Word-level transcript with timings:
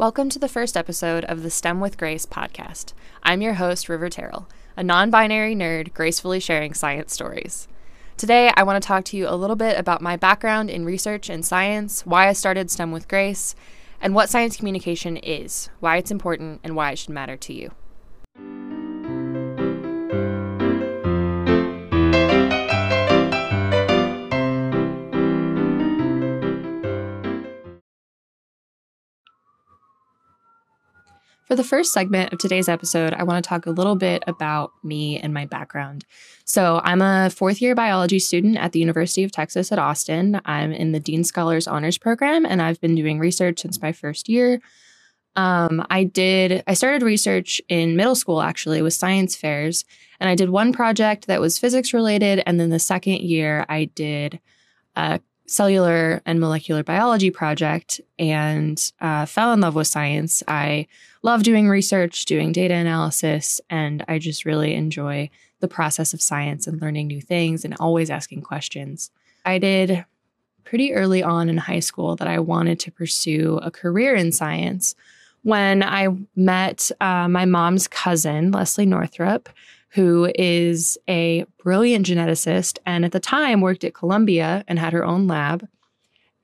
Welcome 0.00 0.30
to 0.30 0.38
the 0.38 0.48
first 0.48 0.78
episode 0.78 1.26
of 1.26 1.42
the 1.42 1.50
STEM 1.50 1.78
with 1.78 1.98
Grace 1.98 2.24
podcast. 2.24 2.94
I'm 3.22 3.42
your 3.42 3.52
host, 3.52 3.86
River 3.86 4.08
Terrell, 4.08 4.48
a 4.74 4.82
non 4.82 5.10
binary 5.10 5.54
nerd 5.54 5.92
gracefully 5.92 6.40
sharing 6.40 6.72
science 6.72 7.12
stories. 7.12 7.68
Today, 8.16 8.50
I 8.56 8.62
want 8.62 8.82
to 8.82 8.86
talk 8.86 9.04
to 9.04 9.18
you 9.18 9.28
a 9.28 9.36
little 9.36 9.56
bit 9.56 9.78
about 9.78 10.00
my 10.00 10.16
background 10.16 10.70
in 10.70 10.86
research 10.86 11.28
and 11.28 11.44
science, 11.44 12.06
why 12.06 12.28
I 12.28 12.32
started 12.32 12.70
STEM 12.70 12.92
with 12.92 13.08
Grace, 13.08 13.54
and 14.00 14.14
what 14.14 14.30
science 14.30 14.56
communication 14.56 15.18
is, 15.18 15.68
why 15.80 15.98
it's 15.98 16.10
important, 16.10 16.62
and 16.64 16.74
why 16.74 16.92
it 16.92 16.98
should 16.98 17.10
matter 17.10 17.36
to 17.36 17.52
you. 17.52 17.70
For 31.50 31.56
the 31.56 31.64
first 31.64 31.92
segment 31.92 32.32
of 32.32 32.38
today's 32.38 32.68
episode, 32.68 33.12
I 33.12 33.24
want 33.24 33.42
to 33.44 33.48
talk 33.48 33.66
a 33.66 33.72
little 33.72 33.96
bit 33.96 34.22
about 34.28 34.70
me 34.84 35.18
and 35.18 35.34
my 35.34 35.46
background. 35.46 36.04
So, 36.44 36.80
I'm 36.84 37.02
a 37.02 37.28
fourth 37.28 37.60
year 37.60 37.74
biology 37.74 38.20
student 38.20 38.56
at 38.56 38.70
the 38.70 38.78
University 38.78 39.24
of 39.24 39.32
Texas 39.32 39.72
at 39.72 39.78
Austin. 39.80 40.40
I'm 40.44 40.70
in 40.70 40.92
the 40.92 41.00
Dean 41.00 41.24
Scholars 41.24 41.66
Honors 41.66 41.98
Program, 41.98 42.46
and 42.46 42.62
I've 42.62 42.80
been 42.80 42.94
doing 42.94 43.18
research 43.18 43.62
since 43.62 43.82
my 43.82 43.90
first 43.90 44.28
year. 44.28 44.60
Um, 45.34 45.84
I 45.90 46.04
did, 46.04 46.62
I 46.68 46.74
started 46.74 47.02
research 47.02 47.60
in 47.68 47.96
middle 47.96 48.14
school 48.14 48.42
actually 48.42 48.80
with 48.80 48.94
science 48.94 49.34
fairs, 49.34 49.84
and 50.20 50.30
I 50.30 50.36
did 50.36 50.50
one 50.50 50.72
project 50.72 51.26
that 51.26 51.40
was 51.40 51.58
physics 51.58 51.92
related. 51.92 52.44
And 52.46 52.60
then 52.60 52.70
the 52.70 52.78
second 52.78 53.22
year, 53.22 53.66
I 53.68 53.86
did 53.86 54.38
a 54.94 55.18
cellular 55.50 56.22
and 56.24 56.38
molecular 56.38 56.84
biology 56.84 57.28
project 57.28 58.00
and 58.20 58.92
uh, 59.00 59.26
fell 59.26 59.52
in 59.52 59.60
love 59.60 59.74
with 59.74 59.88
science. 59.88 60.44
I 60.46 60.86
love 61.24 61.42
doing 61.42 61.68
research, 61.68 62.24
doing 62.24 62.52
data 62.52 62.74
analysis, 62.74 63.60
and 63.68 64.04
I 64.06 64.20
just 64.20 64.44
really 64.44 64.74
enjoy 64.74 65.28
the 65.58 65.66
process 65.66 66.14
of 66.14 66.22
science 66.22 66.68
and 66.68 66.80
learning 66.80 67.08
new 67.08 67.20
things 67.20 67.64
and 67.64 67.74
always 67.80 68.10
asking 68.10 68.42
questions. 68.42 69.10
I 69.44 69.58
did 69.58 70.04
pretty 70.62 70.94
early 70.94 71.20
on 71.20 71.48
in 71.48 71.56
high 71.56 71.80
school 71.80 72.14
that 72.14 72.28
I 72.28 72.38
wanted 72.38 72.78
to 72.80 72.92
pursue 72.92 73.58
a 73.60 73.72
career 73.72 74.14
in 74.14 74.30
science 74.30 74.94
when 75.42 75.82
I 75.82 76.08
met 76.36 76.92
uh, 77.00 77.26
my 77.26 77.44
mom's 77.44 77.88
cousin, 77.88 78.52
Lesley 78.52 78.86
Northrop, 78.86 79.48
who 79.90 80.30
is 80.36 80.96
a 81.08 81.44
brilliant 81.62 82.06
geneticist 82.06 82.78
and 82.86 83.04
at 83.04 83.12
the 83.12 83.20
time 83.20 83.60
worked 83.60 83.84
at 83.84 83.94
Columbia 83.94 84.64
and 84.68 84.78
had 84.78 84.92
her 84.92 85.04
own 85.04 85.26
lab. 85.26 85.66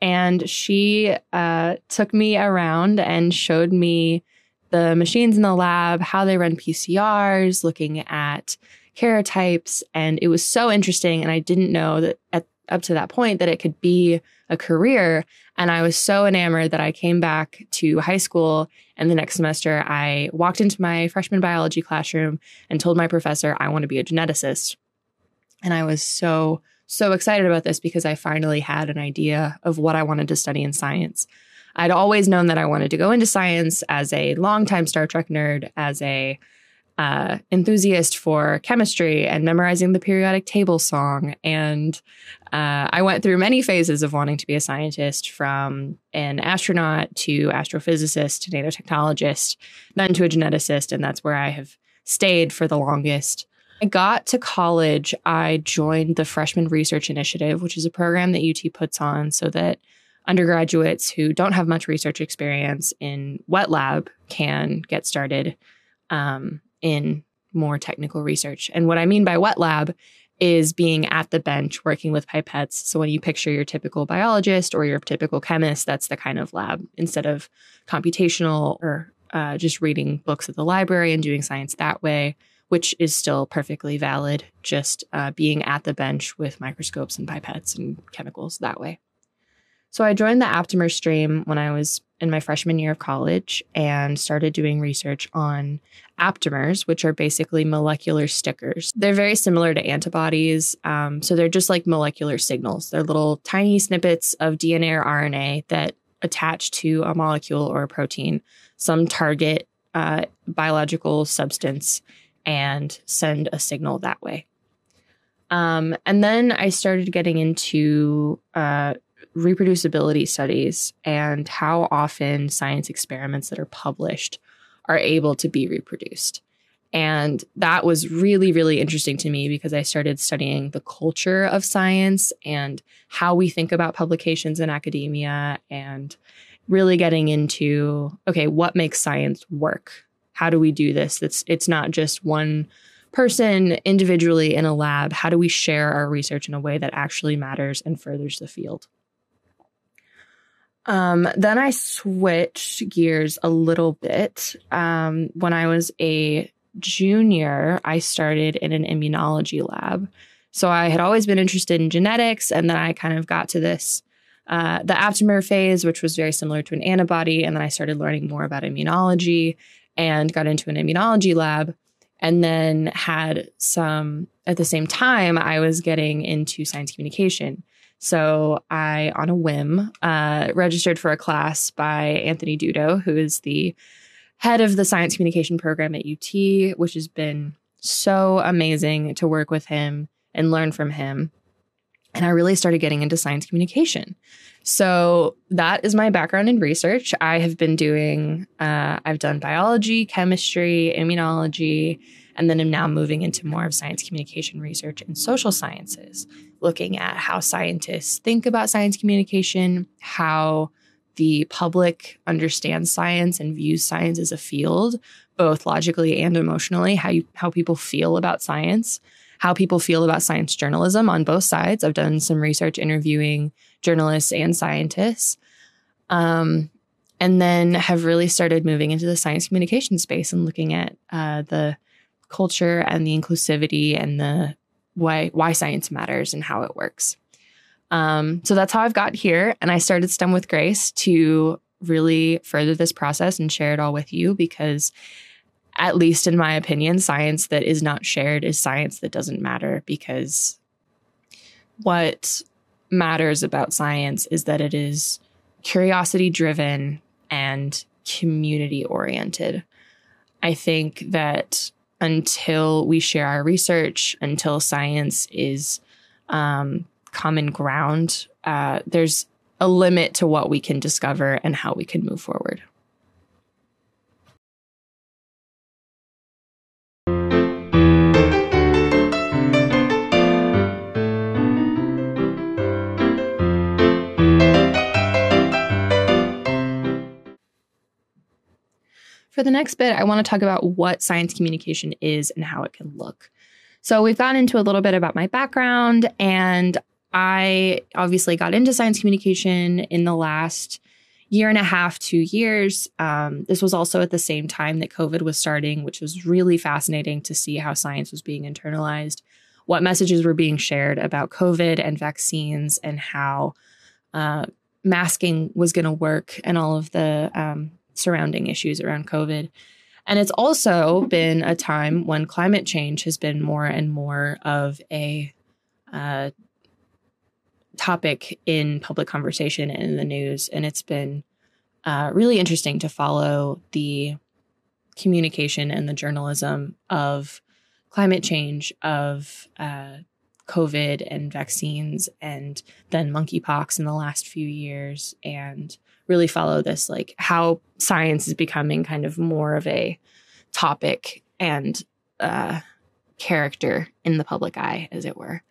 And 0.01 0.49
she 0.49 1.17
uh, 1.33 1.77
took 1.89 2.13
me 2.13 2.37
around 2.37 3.01
and 3.01 3.33
showed 3.33 3.73
me 3.73 4.23
the 4.71 4.97
machines 4.97 5.37
in 5.37 5.43
the 5.43 5.55
lab, 5.55 6.01
how 6.01 6.25
they 6.25 6.37
run 6.37 6.57
PCRs, 6.57 7.63
looking 7.63 8.01
at 8.09 8.57
karyotypes. 8.97 9.83
And 9.95 10.19
it 10.21 10.29
was 10.29 10.45
so 10.45 10.71
interesting. 10.71 11.23
And 11.23 11.31
I 11.31 11.39
didn't 11.39 11.73
know 11.73 12.01
that 12.01 12.19
at, 12.33 12.47
up 12.69 12.83
to 12.83 12.95
that 12.95 13.09
point 13.09 13.39
that 13.39 13.49
it 13.49 13.59
could 13.59 13.81
be 13.81 14.21
a 14.49 14.57
career. 14.57 15.25
And 15.57 15.71
I 15.71 15.83
was 15.83 15.97
so 15.97 16.27
enamored 16.27 16.71
that 16.71 16.81
I 16.81 16.93
came 16.93 17.21
back 17.21 17.67
to 17.73 17.99
high 18.01 18.17
school. 18.17 18.69
And 18.97 19.11
the 19.11 19.15
next 19.15 19.35
semester, 19.35 19.85
I 19.87 20.31
walked 20.33 20.61
into 20.61 20.81
my 20.81 21.09
freshman 21.09 21.41
biology 21.41 21.83
classroom 21.83 22.39
and 22.71 22.81
told 22.81 22.97
my 22.97 23.07
professor, 23.07 23.57
I 23.59 23.69
want 23.69 23.83
to 23.83 23.89
be 23.89 23.99
a 23.99 24.05
geneticist. 24.05 24.77
And 25.63 25.75
I 25.75 25.85
was 25.85 26.03
so, 26.03 26.61
so 26.87 27.13
excited 27.13 27.47
about 27.47 27.65
this 27.65 27.81
because 27.81 28.05
I 28.05 28.15
finally 28.15 28.61
had 28.61 28.91
an 28.91 28.99
idea 28.99 29.59
of 29.63 29.79
what 29.79 29.97
I 29.97 30.03
wanted 30.03 30.29
to 30.29 30.37
study 30.37 30.63
in 30.63 30.73
science. 30.73 31.27
I'd 31.75 31.91
always 31.91 32.29
known 32.29 32.47
that 32.47 32.59
I 32.59 32.67
wanted 32.67 32.91
to 32.93 32.97
go 32.97 33.11
into 33.11 33.27
science 33.27 33.83
as 33.89 34.13
a 34.13 34.35
longtime 34.37 34.87
Star 34.87 35.07
Trek 35.07 35.29
nerd, 35.29 35.71
as 35.77 36.01
a 36.01 36.39
uh, 36.99 37.39
enthusiast 37.53 38.17
for 38.17 38.59
chemistry 38.61 39.27
and 39.27 39.45
memorizing 39.45 39.93
the 39.93 40.01
periodic 40.01 40.47
table 40.47 40.79
song. 40.79 41.35
And 41.45 42.01
uh, 42.53 42.89
I 42.91 43.03
went 43.03 43.23
through 43.23 43.37
many 43.39 43.61
phases 43.61 44.03
of 44.03 44.13
wanting 44.13 44.39
to 44.39 44.47
be 44.47 44.55
a 44.55 44.61
scientist 44.61 45.31
from 45.31 45.99
an 46.15 46.41
astronaut 46.41 47.15
to 47.17 47.49
astrophysicist 47.49 48.41
to 48.43 48.51
nanotechnologist, 48.51 49.57
then 49.95 50.15
to 50.15 50.25
a 50.25 50.29
geneticist. 50.29 50.93
And 50.93 51.05
that's 51.05 51.23
where 51.23 51.35
I 51.35 51.51
have 51.51 51.77
stayed 52.05 52.53
for 52.53 52.67
the 52.67 52.79
longest. 52.79 53.47
I 53.83 53.87
got 53.87 54.25
to 54.27 54.39
college, 54.39 55.15
I 55.27 55.59
joined 55.59 56.17
the 56.17 56.25
Freshman 56.25 56.69
Research 56.69 57.11
Initiative, 57.11 57.61
which 57.61 57.77
is 57.77 57.85
a 57.85 57.91
program 57.91 58.33
that 58.33 58.43
UT 58.43 58.73
puts 58.73 59.03
on 59.03 59.31
so 59.31 59.51
that 59.51 59.81
undergraduates 60.27 61.11
who 61.11 61.35
don't 61.35 61.53
have 61.53 61.69
much 61.69 61.87
research 61.87 62.23
experience 62.23 62.95
in 63.01 63.39
wet 63.47 63.71
lab 63.71 64.09
can 64.29 64.81
get 64.89 65.07
started 65.07 65.57
um, 66.09 66.61
in 66.87 67.25
more 67.53 67.79
technical 67.79 68.23
research. 68.23 68.71
And 68.73 68.87
what 68.87 68.99
I 68.99 69.07
mean 69.07 69.25
by 69.25 69.39
wet 69.39 69.59
lab 69.59 69.95
is 70.39 70.73
being 70.73 71.07
at 71.07 71.31
the 71.31 71.41
bench 71.41 71.85
working 71.85 72.13
with 72.13 72.29
pipettes. 72.29 72.75
So 72.75 73.01
when 73.01 73.09
you 73.09 73.19
picture 73.19 73.51
your 73.51 73.65
typical 73.65 74.07
biologist 74.07 74.75
or 74.75 74.85
your 74.85 75.01
typical 75.01 75.41
chemist, 75.41 75.87
that's 75.87 76.09
the 76.09 76.17
kind 76.17 76.39
of 76.39 76.53
lab 76.53 76.87
instead 76.97 77.27
of 77.27 77.49
computational 77.89 78.79
or 78.83 79.13
uh, 79.33 79.57
just 79.57 79.81
reading 79.81 80.19
books 80.25 80.49
at 80.49 80.55
the 80.55 80.65
library 80.65 81.13
and 81.13 81.23
doing 81.23 81.43
science 81.43 81.75
that 81.75 82.03
way, 82.03 82.37
which 82.69 82.95
is 82.99 83.17
still 83.17 83.47
perfectly 83.47 83.97
valid. 83.99 84.45
Just 84.63 85.03
uh, 85.13 85.33
being 85.33 85.63
at 85.65 85.85
the 85.85 85.95
bench 85.95 86.39
with 86.39 86.61
microscopes 86.61 87.19
and 87.19 87.27
pipettes 87.27 87.77
and 87.77 88.01
chemicals 88.13 88.59
that 88.59 88.79
way. 88.79 89.01
So 89.91 90.05
I 90.05 90.13
joined 90.13 90.43
the 90.43 90.47
Aptamer 90.47 90.93
stream 90.93 91.43
when 91.47 91.59
I 91.59 91.73
was 91.73 92.03
in 92.21 92.31
my 92.31 92.41
freshman 92.41 92.79
year 92.79 92.93
of 92.93 92.99
college 92.99 93.63
and 93.75 94.19
started 94.19 94.53
doing 94.55 94.81
research 94.81 95.29
on 95.33 95.81
aptamers, 96.19 96.87
which 96.87 97.05
are 97.05 97.13
basically 97.13 97.65
molecular 97.65 98.27
stickers. 98.27 98.93
They're 98.97 99.13
very 99.13 99.35
similar 99.35 99.75
to 99.75 99.85
antibodies. 99.85 100.75
Um, 100.85 101.21
so 101.21 101.37
they're 101.37 101.49
just 101.49 101.69
like 101.69 101.87
molecular 101.87 102.39
signals. 102.39 102.91
They're 102.91 103.03
little 103.03 103.39
tiny 103.39 103.79
snippets 103.79 104.35
of 104.35 104.55
DNA 104.55 104.99
or 104.99 105.05
RNA 105.05 105.69
that 105.69 105.95
attach 106.23 106.71
to 106.73 107.03
a 107.03 107.15
molecule 107.15 107.67
or 107.67 107.83
a 107.83 107.89
protein, 107.89 108.41
some 108.77 109.07
target 109.07 109.69
uh, 109.95 110.23
biological 110.47 111.25
substance, 111.25 112.03
and 112.47 112.99
send 113.05 113.49
a 113.53 113.59
signal 113.59 113.99
that 113.99 114.21
way. 114.23 114.47
Um, 115.51 115.97
and 116.07 116.25
then 116.25 116.53
I 116.53 116.71
started 116.71 117.13
getting 117.13 117.39
into 117.39 118.41
uh, 118.55 118.95
reproducibility 119.37 120.27
studies 120.27 120.93
and 121.05 121.47
how 121.47 121.89
often 121.91 122.49
science 122.49 122.89
experiments 122.89 123.51
that 123.51 123.59
are 123.59 123.67
published 123.67 124.39
are 124.87 124.99
able 124.99 125.35
to 125.35 125.49
be 125.49 125.69
reproduced. 125.69 126.43
And 126.93 127.45
that 127.57 127.85
was 127.85 128.11
really, 128.11 128.53
really 128.53 128.81
interesting 128.81 129.17
to 129.19 129.29
me 129.29 129.49
because 129.49 129.75
I 129.75 129.83
started 129.83 130.19
studying 130.19 130.71
the 130.71 130.81
culture 130.81 131.45
of 131.45 131.65
science 131.65 132.33
and 132.45 132.83
how 133.09 133.35
we 133.35 133.51
think 133.51 133.73
about 133.73 133.95
publications 133.95 134.61
in 134.61 134.71
academia 134.71 135.59
and 135.69 136.17
really 136.69 136.97
getting 136.97 137.29
into 137.29 138.17
okay, 138.27 138.47
what 138.47 138.75
makes 138.75 139.01
science 139.01 139.45
work? 139.51 140.07
How 140.33 140.49
do 140.49 140.59
we 140.59 140.73
do 140.73 140.93
this? 140.93 141.23
It's 141.23 141.45
it's 141.47 141.69
not 141.69 141.91
just 141.91 142.25
one 142.25 142.69
person 143.13 143.73
individually 143.85 144.55
in 144.55 144.65
a 144.65 144.75
lab. 144.75 145.13
How 145.13 145.29
do 145.29 145.39
we 145.39 145.49
share 145.49 145.93
our 145.93 146.09
research 146.09 146.49
in 146.49 146.55
a 146.55 146.61
way 146.61 146.79
that 146.79 146.91
actually 146.93 147.37
matters 147.37 147.83
and 147.83 148.01
furthers 148.01 148.39
the 148.39 148.49
field? 148.49 148.87
Um, 150.87 151.29
then 151.37 151.59
I 151.59 151.71
switched 151.71 152.89
gears 152.89 153.39
a 153.43 153.49
little 153.49 153.93
bit. 153.95 154.55
Um, 154.71 155.31
when 155.35 155.53
I 155.53 155.67
was 155.67 155.91
a 156.01 156.51
junior, 156.79 157.81
I 157.85 157.99
started 157.99 158.57
in 158.57 158.73
an 158.73 158.85
immunology 158.85 159.67
lab. 159.69 160.09
So 160.53 160.71
I 160.71 160.89
had 160.89 161.01
always 161.01 161.27
been 161.27 161.39
interested 161.39 161.81
in 161.81 161.91
genetics, 161.91 162.51
and 162.51 162.71
then 162.71 162.77
I 162.77 162.93
kind 162.93 163.19
of 163.19 163.27
got 163.27 163.51
to 163.51 163.61
this 163.61 164.03
uh, 164.47 164.79
the 164.85 164.95
aptamer 164.95 165.45
phase, 165.45 165.85
which 165.85 166.03
was 166.03 166.15
very 166.15 166.33
similar 166.33 166.63
to 166.63 166.75
an 166.75 166.83
antibody, 166.83 167.43
and 167.43 167.57
then 167.57 167.63
I 167.63 167.69
started 167.69 167.99
learning 167.99 168.29
more 168.29 168.45
about 168.45 168.63
immunology 168.63 169.57
and 169.97 170.33
got 170.33 170.47
into 170.47 170.71
an 170.71 170.77
immunology 170.77 171.35
lab, 171.35 171.75
and 172.21 172.45
then 172.45 172.87
had 172.95 173.51
some 173.59 174.29
at 174.47 174.57
the 174.57 174.65
same 174.65 174.87
time 174.87 175.37
I 175.37 175.59
was 175.59 175.81
getting 175.81 176.23
into 176.23 176.65
science 176.65 176.93
communication. 176.93 177.65
So 177.99 178.63
I, 178.71 179.13
on 179.17 179.29
a 179.31 179.35
whim, 179.35 179.91
uh, 180.03 180.53
registered 180.55 180.99
for 180.99 181.11
a 181.11 181.17
class 181.17 181.71
by 181.71 182.05
Anthony 182.05 182.57
Dudo, 182.57 183.03
who 183.03 183.17
is 183.17 183.41
the 183.41 183.75
head 184.39 184.61
of 184.61 184.77
the 184.77 184.85
science 184.85 185.17
communication 185.17 185.59
program 185.59 185.95
at 185.95 186.05
UT, 186.07 186.77
which 186.79 186.95
has 186.95 187.09
been 187.09 187.55
so 187.79 188.41
amazing 188.41 189.15
to 189.17 189.29
work 189.29 189.51
with 189.51 189.67
him 189.67 190.09
and 190.35 190.51
learn 190.51 190.73
from 190.73 190.91
him. 190.91 191.31
And 192.15 192.25
I 192.25 192.31
really 192.31 192.55
started 192.55 192.79
getting 192.79 193.03
into 193.03 193.17
science 193.17 193.47
communication. 193.47 194.17
So 194.63 195.37
that 195.51 195.85
is 195.85 195.95
my 195.95 196.11
background 196.11 196.49
in 196.49 196.59
research. 196.59 197.15
I 197.21 197.39
have 197.39 197.57
been 197.57 197.77
doing, 197.77 198.47
uh, 198.59 198.99
I've 199.05 199.19
done 199.19 199.39
biology, 199.39 200.07
chemistry, 200.07 200.95
immunology, 200.97 202.01
and 202.37 202.49
then 202.49 202.61
I'm 202.61 202.71
now 202.71 202.87
moving 202.87 203.23
into 203.23 203.47
more 203.47 203.65
of 203.65 203.75
science 203.75 204.03
communication 204.03 204.61
research 204.61 205.03
and 205.03 205.17
social 205.17 205.51
sciences, 205.51 206.27
looking 206.61 206.99
at 206.99 207.17
how 207.17 207.41
scientists 207.41 208.19
think 208.19 208.47
about 208.47 208.71
science 208.71 208.97
communication, 208.97 209.87
how 210.01 210.71
the 211.17 211.47
public 211.47 212.21
understands 212.27 212.91
science 212.91 213.41
and 213.41 213.57
views 213.57 213.85
science 213.85 214.19
as 214.19 214.33
a 214.33 214.37
field, 214.37 215.01
both 215.37 215.67
logically 215.67 216.21
and 216.21 216.37
emotionally, 216.37 216.95
how 216.95 217.09
you, 217.09 217.27
how 217.35 217.51
people 217.51 217.75
feel 217.75 218.17
about 218.17 218.43
science, 218.43 219.01
how 219.39 219.55
people 219.55 219.79
feel 219.79 220.05
about 220.05 220.23
science 220.23 220.55
journalism 220.55 221.09
on 221.09 221.25
both 221.25 221.45
sides. 221.45 221.83
I've 221.83 221.95
done 221.95 222.21
some 222.21 222.39
research 222.39 222.79
interviewing 222.79 223.53
journalists 223.83 224.33
and 224.33 224.55
scientists. 224.55 225.39
Um, 226.11 226.71
and 227.19 227.41
then 227.41 227.75
have 227.75 228.05
really 228.05 228.29
started 228.29 228.67
moving 228.67 228.91
into 228.91 229.07
the 229.07 229.17
science 229.17 229.49
communication 229.49 229.99
space 229.99 230.33
and 230.33 230.45
looking 230.45 230.75
at 230.75 230.97
uh, 231.11 231.43
the 231.43 231.77
culture 232.29 232.81
and 232.81 233.07
the 233.07 233.19
inclusivity 233.19 234.01
and 234.01 234.21
the 234.21 234.57
why 234.95 235.29
why 235.29 235.53
science 235.53 235.91
matters 235.91 236.35
and 236.35 236.43
how 236.43 236.63
it 236.63 236.77
works. 236.77 237.17
Um, 237.91 238.43
so 238.45 238.55
that's 238.55 238.73
how 238.73 238.81
I've 238.81 238.95
got 238.95 239.15
here, 239.15 239.55
and 239.61 239.71
I 239.71 239.79
started 239.79 240.11
STEM 240.11 240.33
with 240.33 240.49
Grace 240.49 240.91
to 240.93 241.61
really 241.83 242.41
further 242.43 242.75
this 242.75 242.93
process 242.93 243.39
and 243.39 243.53
share 243.53 243.73
it 243.73 243.81
all 243.81 243.93
with 243.93 244.13
you 244.13 244.35
because 244.35 244.93
at 245.77 245.97
least 245.97 246.27
in 246.27 246.37
my 246.37 246.55
opinion 246.55 246.99
science 246.99 247.49
that 247.49 247.63
is 247.63 247.83
not 247.83 248.07
shared 248.07 248.45
is 248.45 248.59
science 248.59 249.01
that 249.01 249.13
doesn't 249.13 249.43
matter 249.43 249.83
because 249.85 250.59
what 251.83 252.43
matters 252.91 253.43
about 253.43 253.75
science 253.75 254.27
is 254.27 254.45
that 254.45 254.61
it 254.61 254.73
is 254.73 255.21
curiosity 255.63 256.31
driven 256.31 257.03
and 257.31 257.85
community 258.07 258.85
oriented. 258.85 259.65
I 260.43 260.55
think 260.55 261.01
that 261.09 261.71
until 262.01 262.87
we 262.87 263.01
share 263.01 263.27
our 263.27 263.43
research, 263.43 264.17
until 264.21 264.61
science 264.61 265.27
is 265.31 265.81
um, 266.29 266.87
common 267.13 267.51
ground, 267.51 268.27
uh, 268.45 268.81
there's 268.87 269.27
a 269.61 269.69
limit 269.69 270.15
to 270.15 270.27
what 270.27 270.51
we 270.51 270.61
can 270.61 270.79
discover 270.81 271.41
and 271.43 271.57
how 271.57 271.73
we 271.73 271.85
can 271.85 272.05
move 272.05 272.21
forward. 272.21 272.63
For 289.37 289.43
the 289.43 289.51
next 289.51 289.75
bit, 289.75 289.95
I 289.95 290.05
want 290.05 290.25
to 290.25 290.31
talk 290.31 290.41
about 290.41 290.65
what 290.65 291.03
science 291.03 291.35
communication 291.35 291.93
is 292.01 292.31
and 292.31 292.43
how 292.43 292.63
it 292.63 292.73
can 292.73 292.91
look. 292.97 293.31
So, 293.83 294.03
we've 294.03 294.17
gotten 294.17 294.37
into 294.37 294.59
a 294.59 294.65
little 294.65 294.81
bit 294.81 294.95
about 294.95 295.15
my 295.15 295.27
background, 295.27 296.11
and 296.19 296.79
I 297.13 297.83
obviously 297.95 298.39
got 298.39 298.55
into 298.55 298.73
science 298.73 298.99
communication 298.99 299.81
in 299.81 300.05
the 300.05 300.17
last 300.17 300.81
year 301.29 301.51
and 301.51 301.59
a 301.59 301.63
half, 301.63 301.99
two 301.99 302.17
years. 302.17 302.89
Um, 302.99 303.45
this 303.45 303.61
was 303.61 303.75
also 303.75 304.01
at 304.01 304.11
the 304.11 304.19
same 304.19 304.49
time 304.49 304.79
that 304.79 304.89
COVID 304.89 305.21
was 305.21 305.39
starting, 305.39 305.85
which 305.85 306.01
was 306.01 306.25
really 306.25 306.57
fascinating 306.57 307.21
to 307.21 307.35
see 307.35 307.57
how 307.57 307.75
science 307.75 308.13
was 308.13 308.23
being 308.23 308.45
internalized, 308.45 309.21
what 309.67 309.83
messages 309.83 310.25
were 310.25 310.33
being 310.33 310.57
shared 310.57 310.99
about 310.99 311.29
COVID 311.29 311.79
and 311.79 311.99
vaccines, 311.99 312.79
and 312.79 312.99
how 312.99 313.53
uh, 314.15 314.47
masking 314.83 315.51
was 315.55 315.75
going 315.75 315.85
to 315.85 315.93
work, 315.93 316.41
and 316.43 316.57
all 316.57 316.79
of 316.79 316.91
the 316.93 317.31
um, 317.35 317.73
surrounding 317.99 318.47
issues 318.47 318.81
around 318.81 319.09
COVID. 319.09 319.51
And 320.07 320.19
it's 320.19 320.31
also 320.33 321.03
been 321.03 321.43
a 321.43 321.57
time 321.57 322.07
when 322.07 322.27
climate 322.27 322.65
change 322.65 323.05
has 323.05 323.17
been 323.17 323.43
more 323.43 323.67
and 323.67 323.91
more 323.91 324.39
of 324.43 324.81
a 324.91 325.33
uh, 325.93 326.31
topic 327.77 328.39
in 328.47 328.81
public 328.81 329.09
conversation 329.09 329.71
and 329.71 329.83
in 329.83 329.97
the 329.97 330.05
news. 330.05 330.49
And 330.49 330.65
it's 330.65 330.83
been 330.83 331.25
uh, 331.85 332.11
really 332.13 332.39
interesting 332.39 332.79
to 332.81 332.89
follow 332.89 333.61
the 333.73 334.17
communication 334.97 335.71
and 335.71 335.89
the 335.89 335.95
journalism 335.95 336.77
of 336.89 337.41
climate 337.91 338.23
change, 338.23 338.73
of 338.83 339.49
uh, 339.59 339.99
COVID 340.49 341.07
and 341.09 341.33
vaccines, 341.33 342.09
and 342.21 342.63
then 342.91 343.13
monkeypox 343.13 343.79
in 343.79 343.85
the 343.85 343.95
last 343.95 344.27
few 344.27 344.47
years, 344.47 345.15
and 345.25 345.77
really 346.09 346.27
follow 346.27 346.63
this 346.63 346.89
like 346.89 347.15
how 347.19 347.61
science 347.79 348.29
is 348.29 348.35
becoming 348.35 348.85
kind 348.85 349.05
of 349.05 349.19
more 349.19 349.55
of 349.55 349.67
a 349.67 349.99
topic 350.53 351.23
and 351.39 351.83
uh, 352.21 352.61
character 353.19 353.89
in 354.05 354.19
the 354.19 354.25
public 354.25 354.57
eye, 354.57 354.89
as 354.93 355.05
it 355.05 355.17
were. 355.17 355.43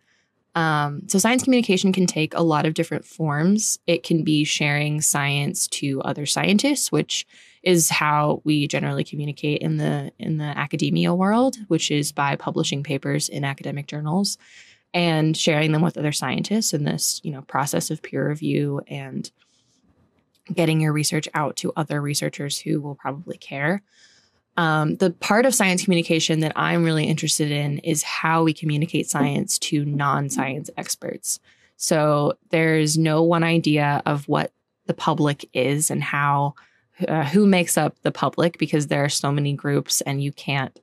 Um, 0.54 1.02
so, 1.06 1.18
science 1.18 1.42
communication 1.42 1.92
can 1.92 2.06
take 2.06 2.32
a 2.34 2.42
lot 2.42 2.64
of 2.64 2.74
different 2.74 3.04
forms. 3.04 3.78
It 3.86 4.02
can 4.02 4.24
be 4.24 4.44
sharing 4.44 5.02
science 5.02 5.68
to 5.68 6.00
other 6.00 6.24
scientists, 6.24 6.90
which 6.90 7.26
is 7.62 7.90
how 7.90 8.40
we 8.44 8.66
generally 8.66 9.04
communicate 9.04 9.60
in 9.60 9.76
the 9.76 10.12
in 10.18 10.38
the 10.38 10.44
academia 10.44 11.14
world, 11.14 11.58
which 11.68 11.90
is 11.90 12.10
by 12.10 12.36
publishing 12.36 12.82
papers 12.82 13.28
in 13.28 13.44
academic 13.44 13.86
journals 13.86 14.38
and 14.94 15.36
sharing 15.36 15.72
them 15.72 15.82
with 15.82 15.98
other 15.98 16.12
scientists 16.12 16.72
in 16.72 16.84
this, 16.84 17.20
you 17.22 17.30
know, 17.30 17.42
process 17.42 17.90
of 17.90 18.00
peer 18.00 18.26
review 18.26 18.80
and 18.88 19.30
getting 20.52 20.80
your 20.80 20.92
research 20.92 21.28
out 21.34 21.56
to 21.56 21.72
other 21.76 22.00
researchers 22.00 22.58
who 22.58 22.80
will 22.80 22.94
probably 22.94 23.36
care. 23.36 23.82
Um, 24.56 24.96
the 24.96 25.10
part 25.10 25.44
of 25.44 25.54
science 25.54 25.84
communication 25.84 26.40
that 26.40 26.52
I'm 26.56 26.84
really 26.84 27.04
interested 27.04 27.50
in 27.50 27.78
is 27.80 28.02
how 28.02 28.42
we 28.42 28.54
communicate 28.54 29.08
science 29.08 29.58
to 29.60 29.84
non 29.84 30.30
science 30.30 30.70
experts. 30.76 31.40
So 31.76 32.38
there's 32.50 32.96
no 32.96 33.22
one 33.22 33.44
idea 33.44 34.02
of 34.06 34.26
what 34.28 34.52
the 34.86 34.94
public 34.94 35.48
is 35.52 35.90
and 35.90 36.02
how, 36.02 36.54
uh, 37.06 37.24
who 37.24 37.46
makes 37.46 37.76
up 37.76 38.00
the 38.02 38.12
public 38.12 38.56
because 38.56 38.86
there 38.86 39.04
are 39.04 39.10
so 39.10 39.30
many 39.30 39.52
groups 39.52 40.00
and 40.00 40.22
you 40.22 40.32
can't 40.32 40.80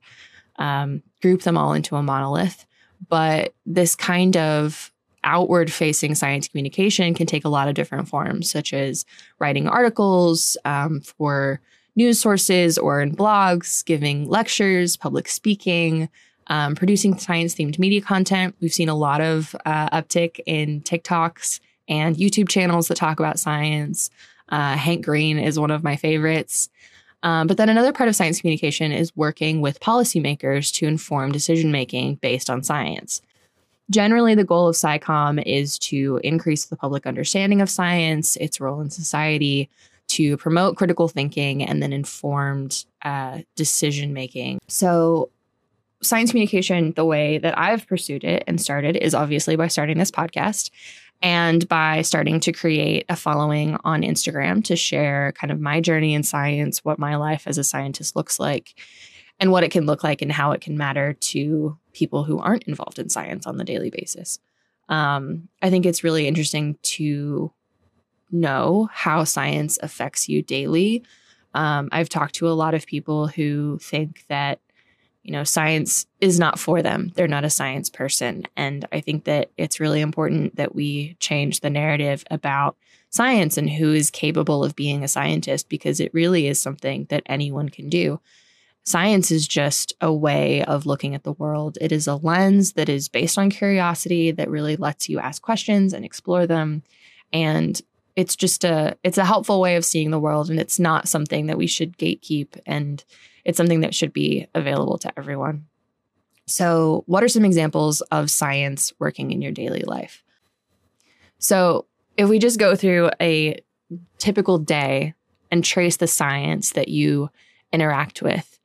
um, 0.56 1.02
group 1.20 1.42
them 1.42 1.58
all 1.58 1.72
into 1.72 1.96
a 1.96 2.02
monolith. 2.02 2.64
But 3.08 3.54
this 3.66 3.96
kind 3.96 4.36
of 4.36 4.92
outward 5.24 5.72
facing 5.72 6.14
science 6.14 6.46
communication 6.46 7.14
can 7.14 7.26
take 7.26 7.44
a 7.44 7.48
lot 7.48 7.68
of 7.68 7.74
different 7.74 8.08
forms, 8.08 8.50
such 8.50 8.72
as 8.72 9.04
writing 9.38 9.66
articles 9.66 10.56
um, 10.64 11.00
for 11.00 11.60
news 11.96 12.20
sources 12.20 12.78
or 12.78 13.00
in 13.00 13.14
blogs, 13.14 13.84
giving 13.84 14.28
lectures, 14.28 14.96
public 14.96 15.28
speaking, 15.28 16.08
um, 16.48 16.74
producing 16.74 17.18
science 17.18 17.54
themed 17.54 17.78
media 17.78 18.00
content. 18.00 18.54
We've 18.60 18.72
seen 18.72 18.88
a 18.88 18.94
lot 18.94 19.20
of 19.20 19.56
uh, 19.64 19.88
uptick 19.90 20.40
in 20.46 20.82
TikToks 20.82 21.60
and 21.88 22.16
YouTube 22.16 22.48
channels 22.48 22.88
that 22.88 22.96
talk 22.96 23.18
about 23.18 23.38
science. 23.38 24.10
Uh, 24.48 24.76
Hank 24.76 25.04
Green 25.04 25.38
is 25.38 25.58
one 25.58 25.70
of 25.70 25.82
my 25.82 25.96
favorites. 25.96 26.68
Um, 27.22 27.46
but 27.46 27.56
then 27.56 27.70
another 27.70 27.92
part 27.92 28.08
of 28.10 28.16
science 28.16 28.40
communication 28.40 28.92
is 28.92 29.16
working 29.16 29.62
with 29.62 29.80
policymakers 29.80 30.70
to 30.74 30.86
inform 30.86 31.32
decision 31.32 31.72
making 31.72 32.16
based 32.16 32.50
on 32.50 32.62
science. 32.62 33.22
Generally, 33.90 34.36
the 34.36 34.44
goal 34.44 34.68
of 34.68 34.76
SciComm 34.76 35.42
is 35.44 35.78
to 35.80 36.20
increase 36.24 36.66
the 36.66 36.76
public 36.76 37.06
understanding 37.06 37.60
of 37.60 37.68
science, 37.68 38.36
its 38.36 38.60
role 38.60 38.80
in 38.80 38.90
society, 38.90 39.68
to 40.08 40.36
promote 40.36 40.76
critical 40.76 41.08
thinking 41.08 41.62
and 41.62 41.82
then 41.82 41.92
informed 41.92 42.84
uh, 43.02 43.40
decision 43.56 44.12
making. 44.12 44.60
So, 44.68 45.30
science 46.02 46.30
communication, 46.30 46.92
the 46.92 47.04
way 47.04 47.38
that 47.38 47.58
I've 47.58 47.86
pursued 47.86 48.24
it 48.24 48.44
and 48.46 48.60
started, 48.60 48.96
is 48.96 49.14
obviously 49.14 49.56
by 49.56 49.68
starting 49.68 49.98
this 49.98 50.10
podcast 50.10 50.70
and 51.22 51.66
by 51.68 52.02
starting 52.02 52.40
to 52.40 52.52
create 52.52 53.06
a 53.08 53.16
following 53.16 53.78
on 53.84 54.02
Instagram 54.02 54.62
to 54.64 54.76
share 54.76 55.32
kind 55.32 55.50
of 55.50 55.60
my 55.60 55.80
journey 55.80 56.14
in 56.14 56.22
science, 56.22 56.84
what 56.84 56.98
my 56.98 57.16
life 57.16 57.44
as 57.46 57.56
a 57.56 57.64
scientist 57.64 58.14
looks 58.14 58.38
like, 58.38 58.74
and 59.40 59.50
what 59.50 59.64
it 59.64 59.70
can 59.70 59.86
look 59.86 60.04
like 60.04 60.22
and 60.22 60.32
how 60.32 60.52
it 60.52 60.60
can 60.60 60.76
matter 60.76 61.12
to 61.12 61.76
people 61.92 62.24
who 62.24 62.38
aren't 62.38 62.64
involved 62.64 62.98
in 62.98 63.08
science 63.08 63.46
on 63.46 63.56
the 63.56 63.64
daily 63.64 63.90
basis. 63.90 64.38
Um, 64.88 65.48
I 65.62 65.70
think 65.70 65.86
it's 65.86 66.04
really 66.04 66.26
interesting 66.28 66.76
to 66.82 67.52
know 68.30 68.88
how 68.92 69.24
science 69.24 69.78
affects 69.82 70.28
you 70.28 70.42
daily. 70.42 71.04
Um, 71.54 71.88
I've 71.92 72.08
talked 72.08 72.34
to 72.36 72.48
a 72.48 72.52
lot 72.52 72.74
of 72.74 72.86
people 72.86 73.28
who 73.28 73.78
think 73.80 74.24
that, 74.28 74.60
you 75.22 75.32
know, 75.32 75.44
science 75.44 76.06
is 76.20 76.38
not 76.38 76.58
for 76.58 76.82
them. 76.82 77.12
They're 77.14 77.28
not 77.28 77.44
a 77.44 77.50
science 77.50 77.88
person. 77.88 78.44
And 78.56 78.86
I 78.92 79.00
think 79.00 79.24
that 79.24 79.50
it's 79.56 79.80
really 79.80 80.00
important 80.00 80.56
that 80.56 80.74
we 80.74 81.16
change 81.20 81.60
the 81.60 81.70
narrative 81.70 82.24
about 82.30 82.76
science 83.10 83.56
and 83.56 83.70
who 83.70 83.92
is 83.92 84.10
capable 84.10 84.64
of 84.64 84.74
being 84.74 85.04
a 85.04 85.08
scientist 85.08 85.68
because 85.68 86.00
it 86.00 86.12
really 86.12 86.48
is 86.48 86.60
something 86.60 87.06
that 87.10 87.22
anyone 87.26 87.68
can 87.68 87.88
do. 87.88 88.20
Science 88.84 89.30
is 89.30 89.48
just 89.48 89.94
a 90.00 90.12
way 90.12 90.62
of 90.64 90.84
looking 90.84 91.14
at 91.14 91.24
the 91.24 91.32
world. 91.32 91.78
It 91.80 91.90
is 91.90 92.06
a 92.06 92.16
lens 92.16 92.74
that 92.74 92.88
is 92.88 93.08
based 93.08 93.38
on 93.38 93.48
curiosity 93.48 94.30
that 94.30 94.50
really 94.50 94.76
lets 94.76 95.08
you 95.08 95.18
ask 95.18 95.40
questions 95.40 95.94
and 95.94 96.04
explore 96.04 96.46
them. 96.46 96.82
And 97.32 97.80
it's 98.14 98.36
just 98.36 98.62
a 98.62 98.96
it's 99.02 99.18
a 99.18 99.24
helpful 99.24 99.60
way 99.60 99.76
of 99.76 99.84
seeing 99.84 100.10
the 100.10 100.20
world 100.20 100.50
and 100.50 100.60
it's 100.60 100.78
not 100.78 101.08
something 101.08 101.46
that 101.46 101.58
we 101.58 101.66
should 101.66 101.96
gatekeep 101.96 102.60
and 102.66 103.02
it's 103.44 103.56
something 103.56 103.80
that 103.80 103.94
should 103.94 104.12
be 104.12 104.46
available 104.54 104.98
to 104.98 105.18
everyone. 105.18 105.66
So, 106.46 107.04
what 107.06 107.24
are 107.24 107.28
some 107.28 107.44
examples 107.44 108.02
of 108.02 108.30
science 108.30 108.92
working 108.98 109.30
in 109.30 109.40
your 109.40 109.52
daily 109.52 109.82
life? 109.82 110.22
So, 111.38 111.86
if 112.16 112.28
we 112.28 112.38
just 112.38 112.58
go 112.58 112.76
through 112.76 113.10
a 113.20 113.58
typical 114.18 114.58
day 114.58 115.14
and 115.50 115.64
trace 115.64 115.96
the 115.96 116.06
science 116.06 116.72
that 116.72 116.88
you 116.88 117.30
interact 117.72 118.22
with. 118.22 118.58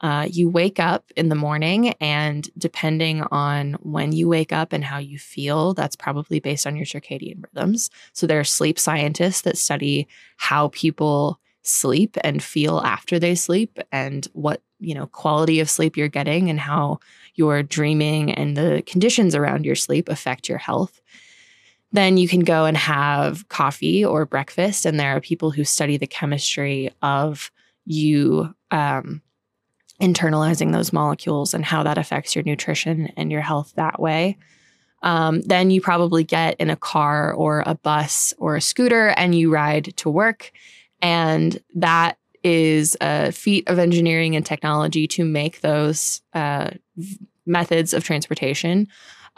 Uh, 0.00 0.26
you 0.30 0.48
wake 0.48 0.80
up 0.80 1.10
in 1.16 1.28
the 1.28 1.34
morning, 1.34 1.90
and 2.00 2.48
depending 2.56 3.22
on 3.30 3.74
when 3.82 4.12
you 4.12 4.28
wake 4.28 4.52
up 4.52 4.72
and 4.72 4.84
how 4.84 4.98
you 4.98 5.18
feel, 5.18 5.74
that's 5.74 5.96
probably 5.96 6.40
based 6.40 6.66
on 6.66 6.76
your 6.76 6.86
circadian 6.86 7.42
rhythms. 7.42 7.90
So, 8.12 8.26
there 8.26 8.40
are 8.40 8.44
sleep 8.44 8.78
scientists 8.78 9.42
that 9.42 9.58
study 9.58 10.08
how 10.36 10.68
people 10.68 11.38
sleep 11.62 12.16
and 12.24 12.42
feel 12.42 12.80
after 12.80 13.18
they 13.18 13.34
sleep 13.34 13.78
and 13.92 14.26
what 14.32 14.62
you 14.78 14.94
know 14.94 15.06
quality 15.08 15.60
of 15.60 15.68
sleep 15.68 15.96
you're 15.96 16.08
getting 16.08 16.48
and 16.48 16.58
how 16.58 16.98
your 17.34 17.62
dreaming 17.62 18.32
and 18.32 18.56
the 18.56 18.82
conditions 18.86 19.34
around 19.34 19.66
your 19.66 19.74
sleep 19.74 20.08
affect 20.08 20.48
your 20.48 20.56
health 20.56 21.00
then 21.92 22.16
you 22.16 22.28
can 22.28 22.40
go 22.40 22.66
and 22.66 22.76
have 22.76 23.48
coffee 23.48 24.04
or 24.04 24.24
breakfast. 24.24 24.86
And 24.86 24.98
there 24.98 25.16
are 25.16 25.20
people 25.20 25.50
who 25.50 25.64
study 25.64 25.96
the 25.96 26.06
chemistry 26.06 26.90
of 27.02 27.50
you 27.84 28.54
um, 28.70 29.22
internalizing 30.00 30.72
those 30.72 30.92
molecules 30.92 31.54
and 31.54 31.64
how 31.64 31.82
that 31.82 31.98
affects 31.98 32.34
your 32.34 32.44
nutrition 32.44 33.12
and 33.16 33.30
your 33.30 33.40
health 33.40 33.72
that 33.76 34.00
way. 34.00 34.38
Um, 35.02 35.40
then 35.42 35.70
you 35.70 35.80
probably 35.80 36.24
get 36.24 36.56
in 36.58 36.70
a 36.70 36.76
car 36.76 37.32
or 37.32 37.62
a 37.66 37.74
bus 37.74 38.34
or 38.38 38.56
a 38.56 38.60
scooter 38.60 39.08
and 39.08 39.34
you 39.34 39.52
ride 39.52 39.96
to 39.98 40.10
work. 40.10 40.52
And 41.00 41.58
that 41.74 42.18
is 42.42 42.96
a 43.00 43.32
feat 43.32 43.68
of 43.68 43.78
engineering 43.78 44.36
and 44.36 44.44
technology 44.44 45.06
to 45.08 45.24
make 45.24 45.60
those 45.60 46.22
uh, 46.34 46.70
methods 47.46 47.94
of 47.94 48.04
transportation 48.04 48.88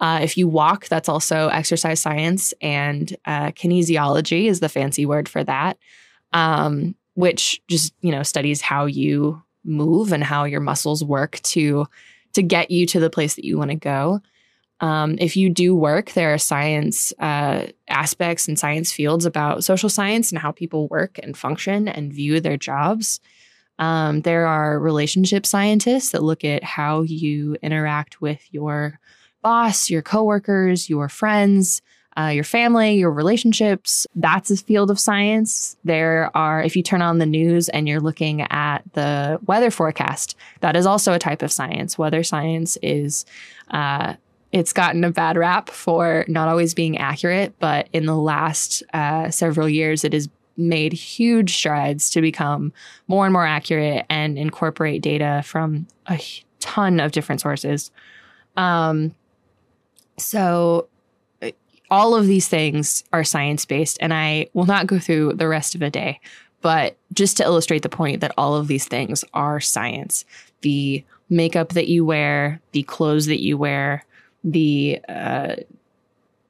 uh, 0.02 0.18
if 0.20 0.36
you 0.36 0.48
walk, 0.48 0.88
that's 0.88 1.08
also 1.08 1.48
exercise 1.48 2.00
science, 2.00 2.52
and 2.60 3.16
uh, 3.24 3.52
kinesiology 3.52 4.46
is 4.46 4.60
the 4.60 4.68
fancy 4.68 5.06
word 5.06 5.28
for 5.28 5.44
that, 5.44 5.78
um, 6.32 6.96
which 7.14 7.62
just 7.68 7.94
you 8.00 8.10
know 8.10 8.24
studies 8.24 8.60
how 8.60 8.86
you 8.86 9.40
move 9.64 10.12
and 10.12 10.24
how 10.24 10.44
your 10.44 10.60
muscles 10.60 11.04
work 11.04 11.40
to 11.42 11.86
to 12.34 12.42
get 12.42 12.70
you 12.70 12.86
to 12.86 13.00
the 13.00 13.10
place 13.10 13.34
that 13.34 13.44
you 13.44 13.58
want 13.58 13.70
to 13.70 13.76
go. 13.76 14.20
Um, 14.80 15.16
if 15.20 15.36
you 15.36 15.48
do 15.48 15.76
work, 15.76 16.12
there 16.12 16.34
are 16.34 16.38
science 16.38 17.12
uh, 17.20 17.66
aspects 17.88 18.48
and 18.48 18.58
science 18.58 18.90
fields 18.90 19.24
about 19.24 19.62
social 19.62 19.88
science 19.88 20.32
and 20.32 20.40
how 20.40 20.50
people 20.50 20.88
work 20.88 21.20
and 21.22 21.36
function 21.36 21.86
and 21.86 22.12
view 22.12 22.40
their 22.40 22.56
jobs. 22.56 23.20
Um, 23.78 24.22
there 24.22 24.46
are 24.46 24.80
relationship 24.80 25.46
scientists 25.46 26.10
that 26.10 26.22
look 26.22 26.44
at 26.44 26.64
how 26.64 27.02
you 27.02 27.56
interact 27.62 28.20
with 28.20 28.42
your 28.52 28.98
boss, 29.40 29.88
your 29.88 30.02
coworkers, 30.02 30.88
your 30.88 31.08
friends, 31.08 31.80
uh, 32.18 32.26
your 32.26 32.44
family, 32.44 32.94
your 32.94 33.10
relationships. 33.10 34.06
That's 34.14 34.50
a 34.50 34.56
field 34.56 34.90
of 34.90 35.00
science. 35.00 35.76
There 35.84 36.30
are, 36.34 36.62
if 36.62 36.76
you 36.76 36.82
turn 36.82 37.02
on 37.02 37.18
the 37.18 37.26
news 37.26 37.68
and 37.70 37.88
you're 37.88 38.00
looking 38.00 38.42
at 38.42 38.82
the 38.92 39.38
weather 39.46 39.70
forecast, 39.70 40.36
that 40.60 40.76
is 40.76 40.86
also 40.86 41.12
a 41.12 41.18
type 41.18 41.42
of 41.42 41.52
science. 41.52 41.98
Weather 41.98 42.22
science 42.22 42.76
is, 42.82 43.24
uh, 43.70 44.14
it's 44.52 44.72
gotten 44.72 45.02
a 45.04 45.10
bad 45.10 45.36
rap 45.36 45.70
for 45.70 46.24
not 46.28 46.48
always 46.48 46.74
being 46.74 46.98
accurate, 46.98 47.54
but 47.58 47.88
in 47.92 48.04
the 48.04 48.16
last 48.16 48.82
uh, 48.92 49.30
several 49.30 49.68
years, 49.68 50.04
it 50.04 50.12
has 50.12 50.28
made 50.58 50.92
huge 50.92 51.54
strides 51.54 52.10
to 52.10 52.20
become 52.20 52.72
more 53.08 53.24
and 53.24 53.32
more 53.32 53.46
accurate 53.46 54.04
and 54.10 54.38
incorporate 54.38 55.00
data 55.00 55.42
from 55.46 55.86
a 56.10 56.20
ton 56.60 57.00
of 57.00 57.12
different 57.12 57.40
sources. 57.40 57.90
Um, 58.56 59.14
so 60.18 60.88
all 61.92 62.14
of 62.14 62.26
these 62.26 62.48
things 62.48 63.04
are 63.12 63.22
science 63.22 63.66
based, 63.66 63.98
and 64.00 64.14
I 64.14 64.48
will 64.54 64.64
not 64.64 64.86
go 64.86 64.98
through 64.98 65.34
the 65.34 65.46
rest 65.46 65.74
of 65.74 65.80
the 65.80 65.90
day, 65.90 66.20
but 66.62 66.96
just 67.12 67.36
to 67.36 67.44
illustrate 67.44 67.82
the 67.82 67.90
point 67.90 68.22
that 68.22 68.32
all 68.38 68.54
of 68.56 68.66
these 68.66 68.88
things 68.88 69.24
are 69.34 69.60
science. 69.60 70.24
The 70.62 71.04
makeup 71.28 71.74
that 71.74 71.88
you 71.88 72.06
wear, 72.06 72.62
the 72.72 72.82
clothes 72.84 73.26
that 73.26 73.42
you 73.42 73.58
wear, 73.58 74.06
the 74.42 75.00
uh, 75.06 75.56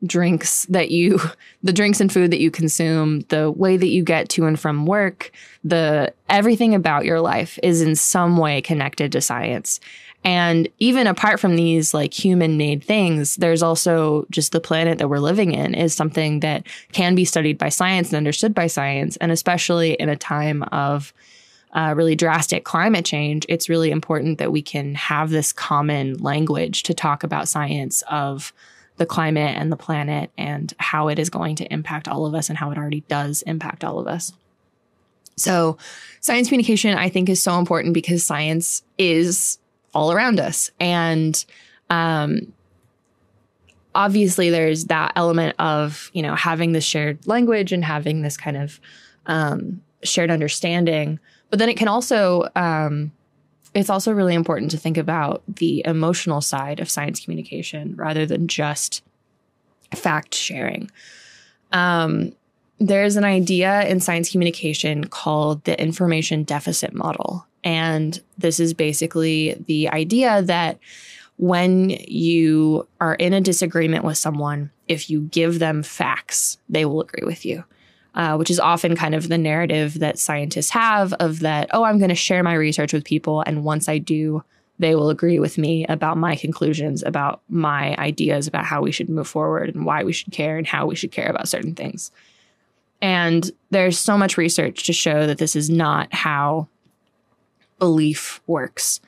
drinks 0.07 0.65
that 0.67 0.93
you, 0.93 1.19
the 1.65 1.73
drinks 1.73 2.01
and 2.01 2.13
food 2.13 2.31
that 2.31 2.41
you 2.41 2.53
consume, 2.53 3.23
the 3.23 3.51
way 3.51 3.77
that 3.77 3.89
you 3.89 4.05
get 4.05 4.29
to 4.31 4.47
and 4.47 4.61
from 4.61 4.87
work, 4.87 5.33
the 5.65 6.15
everything 6.29 6.73
about 6.73 7.05
your 7.05 7.21
life 7.21 7.59
is 7.65 7.83
in 7.83 7.97
some 7.97 8.37
way 8.37 8.63
connected 8.63 9.11
to 9.11 9.21
science. 9.21 9.81
And 10.25 10.69
even 10.79 11.07
apart 11.07 11.41
from 11.41 11.57
these 11.57 11.93
like 11.93 12.15
human 12.15 12.57
made 12.57 12.85
things, 12.85 13.37
there's 13.37 13.63
also 13.63 14.27
just 14.31 14.53
the 14.53 14.61
planet 14.61 14.99
that 14.99 15.09
we're 15.09 15.19
living 15.19 15.53
in 15.53 15.75
is 15.75 15.95
something 15.95 16.41
that 16.41 16.65
can 16.93 17.15
be 17.15 17.25
studied 17.25 17.59
by 17.59 17.71
science 17.71 18.09
and 18.09 18.17
understood 18.17 18.55
by 18.55 18.69
science. 18.69 19.17
And 19.17 19.33
especially 19.33 19.95
in 19.95 20.09
a 20.09 20.17
time 20.17 20.63
of 20.65 21.13
uh, 21.73 21.95
really 21.97 22.15
drastic 22.15 22.65
climate 22.65 23.05
change, 23.05 23.47
it's 23.49 23.69
really 23.69 23.91
important 23.91 24.39
that 24.39 24.53
we 24.53 24.63
can 24.63 24.95
have 24.95 25.31
this 25.31 25.53
common 25.53 26.19
language 26.19 26.85
to 26.85 26.95
talk 26.95 27.25
about 27.25 27.49
science 27.49 28.03
of 28.11 28.53
the 28.99 29.07
climate 29.07 29.57
and 29.57 29.73
the 29.73 29.77
planet 29.77 30.31
and 30.37 30.73
how 30.79 31.09
it 31.09 31.19
is 31.19 31.31
going 31.31 31.57
to 31.57 31.73
impact 31.73 32.07
all 32.07 32.27
of 32.27 32.35
us 32.35 32.49
and 32.49 32.59
how 32.59 32.71
it 32.71 32.79
already 32.79 33.01
does 33.09 33.43
impact 33.43 33.83
all 33.83 33.99
of 33.99 34.07
us. 34.07 34.33
So, 35.37 35.79
science 36.21 36.49
communication, 36.49 36.97
I 36.97 37.09
think, 37.09 37.31
is 37.31 37.43
so 37.43 37.59
important 37.59 37.95
because 37.95 38.23
science 38.23 38.83
is 38.99 39.59
all 39.95 40.13
around 40.13 40.41
us. 40.41 40.71
And 40.81 41.45
um, 41.91 42.53
obviously, 43.95 44.51
there's 44.51 44.87
that 44.87 45.13
element 45.17 45.57
of, 45.59 46.11
you 46.13 46.23
know, 46.23 46.35
having 46.35 46.73
this 46.73 46.85
shared 46.85 47.27
language 47.27 47.73
and 47.73 47.85
having 47.85 48.23
this 48.23 48.37
kind 48.37 48.57
of 48.57 48.81
um, 49.27 49.83
shared 50.03 50.31
understanding. 50.31 51.19
But 51.51 51.59
then 51.59 51.69
it 51.69 51.77
can 51.77 51.89
also, 51.89 52.49
um, 52.57 53.13
it's 53.75 53.91
also 53.91 54.13
really 54.13 54.35
important 54.35 54.71
to 54.71 54.77
think 54.77 54.97
about 54.97 55.43
the 55.47 55.83
emotional 55.87 56.41
side 56.41 56.81
of 56.81 56.91
science 56.91 57.21
communication 57.21 57.95
rather 57.97 58.27
than 58.27 58.49
just 58.49 59.03
fact 59.95 60.35
sharing. 60.35 60.91
Um, 61.73 62.33
there's 62.79 63.17
an 63.17 63.25
idea 63.25 63.87
in 63.87 64.01
science 64.01 64.31
communication 64.31 65.07
called 65.07 65.65
the 65.65 65.81
information 65.81 66.43
deficit 66.43 66.93
model. 66.93 67.47
And 67.65 68.21
this 68.39 68.59
is 68.59 68.75
basically 68.75 69.55
the 69.67 69.89
idea 69.91 70.43
that 70.43 70.79
when 71.37 71.91
you 71.91 72.87
are 73.01 73.15
in 73.15 73.33
a 73.33 73.41
disagreement 73.41 74.05
with 74.05 74.19
someone, 74.19 74.71
if 74.89 75.09
you 75.09 75.23
give 75.23 75.59
them 75.59 75.83
facts, 75.83 76.59
they 76.69 76.85
will 76.85 77.01
agree 77.01 77.27
with 77.27 77.45
you. 77.45 77.65
Uh, 78.15 78.37
which 78.37 78.51
is 78.51 78.61
often 78.61 78.95
kind 78.95 79.15
of 79.15 79.31
the 79.31 79.39
narrative 79.39 80.01
that 80.01 80.19
scientists 80.19 80.69
have 80.69 81.15
of 81.15 81.41
that, 81.41 81.71
oh, 81.73 81.85
I'm 81.85 81.97
going 81.97 82.11
to 82.11 82.15
share 82.15 82.43
my 82.43 82.53
research 82.53 82.93
with 82.93 83.07
people. 83.07 83.43
And 83.47 83.65
once 83.65 83.89
I 83.89 83.97
do, 83.97 84.45
they 84.79 84.95
will 84.95 85.09
agree 85.09 85.39
with 85.39 85.57
me 85.57 85.87
about 85.87 86.19
my 86.19 86.37
conclusions, 86.37 87.03
about 87.03 87.41
my 87.49 87.97
ideas 87.97 88.47
about 88.47 88.67
how 88.67 88.83
we 88.83 88.93
should 88.93 89.09
move 89.09 89.29
forward 89.29 89.75
and 89.75 89.87
why 89.87 90.05
we 90.05 90.13
should 90.13 90.31
care 90.31 90.59
and 90.59 90.67
how 90.67 90.85
we 90.85 90.95
should 90.95 91.11
care 91.11 91.31
about 91.31 91.49
certain 91.49 91.75
things. 91.75 92.11
And 93.01 93.51
there's 93.71 93.99
so 93.99 94.19
much 94.19 94.37
research 94.37 94.85
to 94.85 94.93
show 94.93 95.27
that 95.27 95.39
this 95.39 95.57
is 95.57 95.71
not 95.71 96.13
how 96.13 96.69
belief 97.83 98.41
works. 98.47 99.01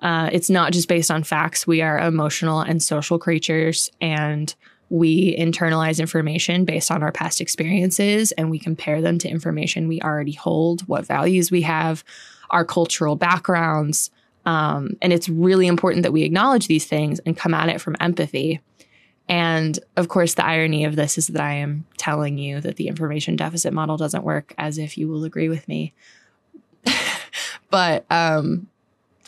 Uh, 0.00 0.30
it's 0.32 0.48
not 0.48 0.72
just 0.72 0.88
based 0.88 1.10
on 1.10 1.22
facts. 1.22 1.66
We 1.66 1.82
are 1.82 1.98
emotional 1.98 2.62
and 2.62 2.82
social 2.82 3.18
creatures, 3.18 3.90
and 4.00 4.54
we 4.88 5.36
internalize 5.36 6.00
information 6.00 6.64
based 6.64 6.90
on 6.90 7.02
our 7.02 7.12
past 7.12 7.42
experiences 7.42 8.32
and 8.32 8.50
we 8.50 8.58
compare 8.58 9.02
them 9.02 9.18
to 9.18 9.28
information 9.28 9.86
we 9.86 10.00
already 10.00 10.32
hold, 10.32 10.80
what 10.88 11.04
values 11.04 11.50
we 11.50 11.60
have, 11.60 12.04
our 12.48 12.64
cultural 12.64 13.16
backgrounds. 13.16 14.10
Um, 14.46 14.96
and 15.02 15.12
it's 15.12 15.28
really 15.28 15.66
important 15.66 16.02
that 16.04 16.12
we 16.12 16.22
acknowledge 16.22 16.68
these 16.68 16.86
things 16.86 17.20
and 17.20 17.36
come 17.36 17.52
at 17.52 17.68
it 17.68 17.82
from 17.82 17.96
empathy. 18.00 18.62
And 19.28 19.78
of 19.98 20.08
course, 20.08 20.34
the 20.34 20.44
irony 20.46 20.86
of 20.86 20.96
this 20.96 21.18
is 21.18 21.26
that 21.28 21.42
I 21.42 21.54
am 21.54 21.86
telling 21.98 22.38
you 22.38 22.62
that 22.62 22.76
the 22.76 22.88
information 22.88 23.36
deficit 23.36 23.74
model 23.74 23.98
doesn't 23.98 24.24
work 24.24 24.54
as 24.56 24.78
if 24.78 24.96
you 24.96 25.08
will 25.08 25.24
agree 25.24 25.50
with 25.50 25.68
me. 25.68 25.92
But 27.72 28.04
um, 28.10 28.68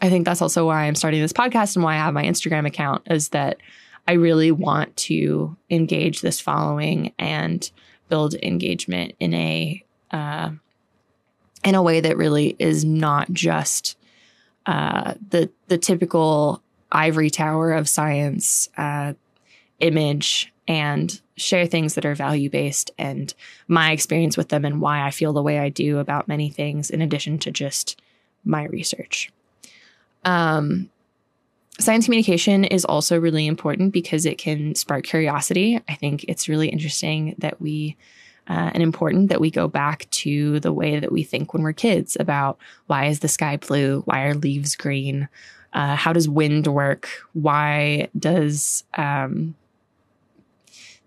I 0.03 0.11
think 0.11 0.27
that's 0.27 0.43
also 0.43 0.67
why 0.67 0.85
I'm 0.85 0.95
starting 0.95 1.23
this 1.23 1.33
podcast 1.33 1.75
and 1.75 1.83
why 1.83 1.95
I 1.95 1.99
have 1.99 2.13
my 2.13 2.25
Instagram 2.25 2.67
account 2.67 3.03
is 3.11 3.31
that 3.31 3.57
I 4.07 4.13
really 4.13 4.53
want 4.53 4.95
to 4.99 5.57
engage 5.71 6.21
this 6.21 6.41
following 6.41 7.15
and 7.19 7.69
build 8.11 8.35
engagement 8.35 9.15
in 9.19 9.33
a 9.33 9.83
uh, 10.11 10.51
in 11.65 11.75
a 11.75 11.83
way 11.83 12.01
that 12.01 12.19
really 12.19 12.55
is 12.59 12.85
not 12.85 13.33
just 13.33 13.97
uh, 14.67 15.15
the 15.31 15.51
the 15.69 15.79
typical 15.79 16.63
ivory 16.93 17.31
tower 17.31 17.73
of 17.73 17.89
science 17.89 18.69
uh, 18.77 19.15
image 19.81 20.53
and 20.69 21.23
share 21.37 21.67
things 21.67 21.95
that 21.95 22.05
are 22.05 22.15
value 22.15 22.51
based 22.51 22.91
and 22.99 23.33
my 23.69 23.91
experience 23.91 24.37
with 24.37 24.51
them 24.51 24.67
and 24.67 24.83
why 24.83 25.03
I 25.03 25.11
feel 25.11 25.33
the 25.33 25.43
way 25.43 25.59
I 25.59 25.71
do 25.71 25.99
about 25.99 26.29
many 26.29 26.51
things, 26.51 26.91
in 26.91 27.01
addition 27.01 27.39
to 27.39 27.51
just 27.51 28.01
my 28.45 28.65
research. 28.65 29.33
Um, 30.25 30.91
science 31.79 32.05
communication 32.05 32.65
is 32.65 32.85
also 32.85 33.19
really 33.19 33.47
important 33.47 33.93
because 33.93 34.27
it 34.27 34.39
can 34.39 34.75
spark 34.75 35.05
curiosity. 35.05 35.81
I 35.89 35.95
think 35.95 36.25
it's 36.25 36.49
really 36.49 36.69
interesting 36.69 37.35
that 37.39 37.61
we 37.61 37.97
uh, 38.47 38.71
and 38.75 38.83
important 38.83 39.31
that 39.31 39.41
we 39.41 39.51
go 39.51 39.67
back 39.67 40.09
to 40.11 40.61
the 40.61 40.73
way 40.73 40.99
that 40.99 41.11
we 41.11 41.23
think 41.23 41.55
when 41.55 41.63
we're 41.63 41.73
kids 41.73 42.17
about 42.21 42.59
why 42.87 43.07
is 43.07 43.21
the 43.21 43.29
sky 43.29 43.57
blue? 43.57 44.03
Why 44.05 44.25
are 44.25 44.35
leaves 44.35 44.77
green? 44.77 45.29
Uh, 45.73 45.97
how 45.97 46.13
does 46.13 46.29
wind 46.29 46.67
work? 46.67 47.09
Why 47.33 48.09
does 48.19 48.85
um, 48.95 49.55